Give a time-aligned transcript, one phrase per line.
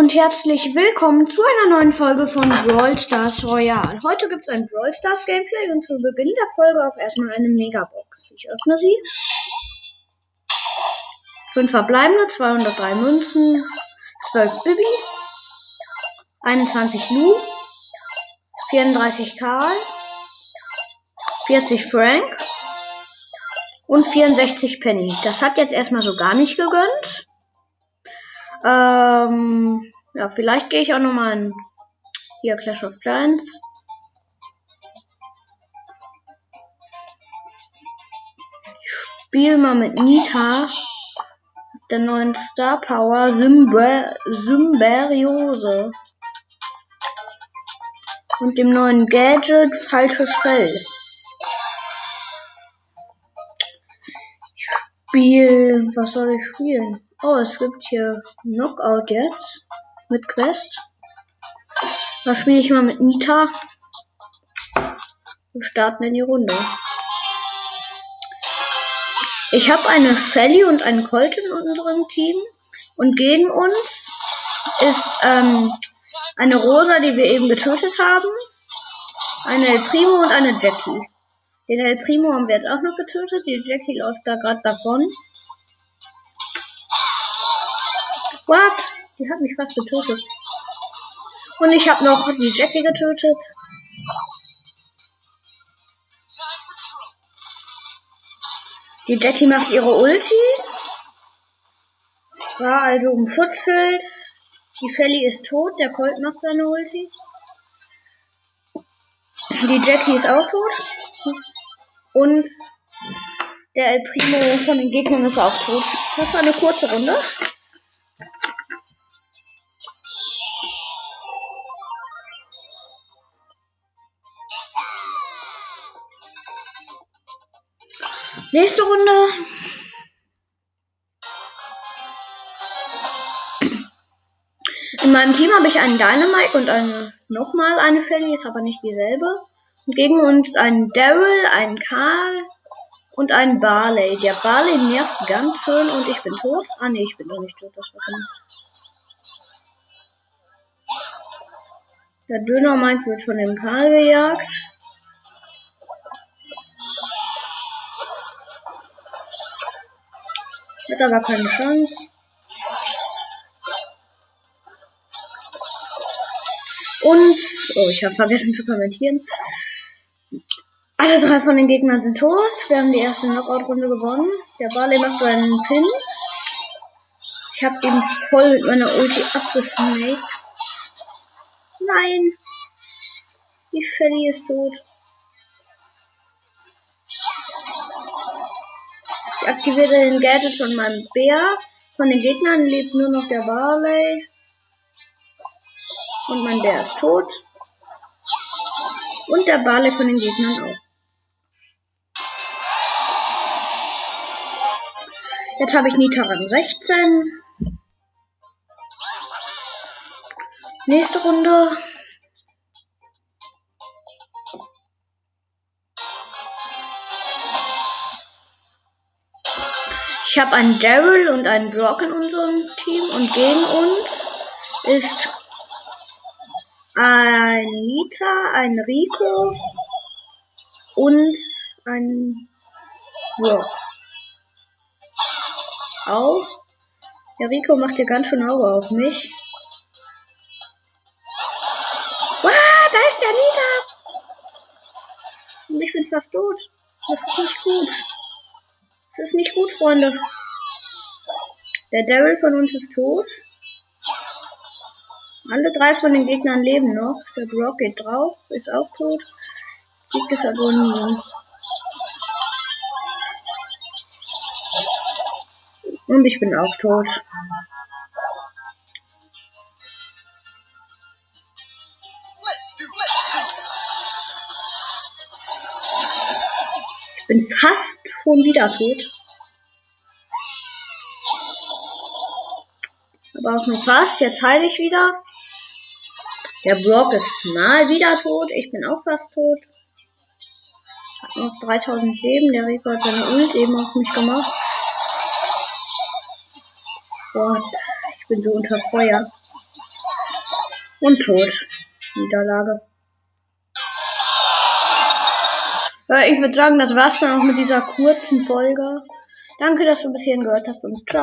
[0.00, 4.00] und herzlich willkommen zu einer neuen Folge von Brawl Stars Royale.
[4.02, 7.50] Heute gibt es ein Brawl Stars Gameplay und zu Beginn der Folge auch erstmal eine
[7.50, 8.30] Megabox.
[8.34, 8.96] Ich öffne sie.
[11.52, 13.62] 5 verbleibende, 203 Münzen,
[14.32, 14.86] 12 Bibi,
[16.44, 17.34] 21 Lu,
[18.70, 19.76] 34 Karl,
[21.44, 22.24] 40 Frank
[23.86, 25.14] und 64 Penny.
[25.24, 27.26] Das hat jetzt erstmal so gar nicht gegönnt.
[28.64, 31.54] Ähm, ja, vielleicht gehe ich auch nochmal in
[32.42, 33.42] hier Clash of Clans.
[38.84, 40.68] Ich spiele mal mit Nita.
[41.90, 44.14] Der neuen Star Power Symber.
[48.40, 50.84] Und dem neuen Gadget Falsches Fell.
[55.08, 55.90] Spiel.
[55.96, 57.02] Was soll ich spielen?
[57.22, 59.66] Oh, es gibt hier Knockout jetzt.
[60.10, 60.76] Mit Quest.
[62.24, 63.48] Da spiele ich mal mit Nita.
[65.52, 66.52] Wir starten in die Runde.
[69.52, 72.34] Ich habe eine Shelly und einen Colt in unserem Team.
[72.96, 73.74] Und gegen uns
[74.80, 75.72] ist ähm,
[76.36, 78.28] eine Rosa, die wir eben getötet haben.
[79.44, 81.00] Eine El Primo und eine Jackie.
[81.68, 83.44] Den El Primo haben wir jetzt auch noch getötet.
[83.46, 85.06] Die Jackie läuft da gerade davon.
[88.46, 88.99] What?
[89.20, 90.24] Die hat mich fast getötet.
[91.58, 93.36] Und ich habe noch die Jackie getötet.
[99.08, 100.34] Die Jackie macht ihre Ulti.
[102.60, 104.02] War also um Schutzschild.
[104.80, 105.72] Die Felly ist tot.
[105.78, 107.10] Der Colt macht seine Ulti.
[109.50, 110.72] Die Jackie ist auch tot.
[112.14, 112.48] Und
[113.76, 115.84] der El Primo von den Gegnern ist auch tot.
[116.16, 117.14] Das war eine kurze Runde.
[128.52, 129.12] Nächste Runde.
[135.04, 138.82] In meinem Team habe ich einen Dynamite und eine nochmal eine Shelly, ist aber nicht
[138.82, 139.26] dieselbe.
[139.86, 142.44] Und gegen uns einen Daryl, einen Karl
[143.12, 144.16] und einen Barley.
[144.16, 146.66] Der Barley nervt ganz schön und ich bin tot.
[146.80, 148.18] Ah ne, ich bin doch nicht tot, das war genau.
[152.28, 154.69] Der Döner wird von dem Karl gejagt.
[160.90, 161.94] Hat aber keine Chance.
[167.02, 167.36] Und,
[167.76, 169.20] oh, ich habe vergessen zu kommentieren.
[170.96, 172.38] Alle drei von den Gegnern sind tot.
[172.68, 174.30] Wir haben die erste Knockout-Runde gewonnen.
[174.58, 175.84] Der Barley macht so einen Pin.
[177.54, 180.18] Ich habe ihn voll mit meiner Ulti abgesnaked.
[181.80, 182.32] Nein.
[183.72, 184.74] Die Shelly ist tot.
[189.42, 191.58] Ich aktiviere den Gadget von meinem Bär.
[191.96, 194.28] Von den Gegnern lebt nur noch der Barley.
[196.28, 197.24] Und mein Bär ist tot.
[199.28, 200.76] Und der Barley von den Gegnern auch.
[205.60, 207.24] Jetzt habe ich Nita Rang 16.
[210.86, 211.76] Nächste Runde.
[220.32, 224.36] Ich habe einen Daryl und einen Brock in unserem Team und gegen uns
[224.84, 225.28] ist
[226.94, 229.56] ein Nita, ein Rico
[230.94, 231.36] und
[231.84, 232.48] ein
[233.38, 233.66] Brock.
[236.06, 236.46] Auch.
[237.40, 239.34] Der Rico macht hier ganz schön Auge auf mich.
[242.42, 242.52] Wow,
[242.92, 243.68] da ist der Nita!
[245.70, 246.56] Und ich bin fast tot.
[247.08, 248.19] Das ist nicht gut.
[249.20, 250.10] Das ist nicht gut, Freunde.
[251.92, 253.26] Der Daryl von uns ist tot.
[255.52, 257.22] Alle drei von den Gegnern leben noch.
[257.36, 259.20] Der Brock geht drauf, ist auch tot.
[260.10, 261.18] Gibt es aber nie.
[266.06, 267.06] Und ich bin auch tot.
[277.30, 279.12] Bin fast schon wieder tot.
[283.38, 284.20] Aber auch nur fast.
[284.20, 285.22] Jetzt heile ich wieder.
[286.64, 288.50] Der Brock ist mal wieder tot.
[288.50, 289.58] Ich bin auch fast tot.
[291.22, 292.52] Hat noch 3000 Leben.
[292.52, 294.52] Der Rico hat seine Ult eben auf mich gemacht.
[297.32, 297.62] Gott,
[298.18, 299.30] ich bin so unter Feuer.
[300.98, 301.52] Und tot.
[302.16, 302.89] Niederlage.
[306.28, 308.82] Ich würde sagen, das war's dann auch mit dieser kurzen Folge.
[309.60, 311.18] Danke, dass du bis hierhin gehört hast und ciao.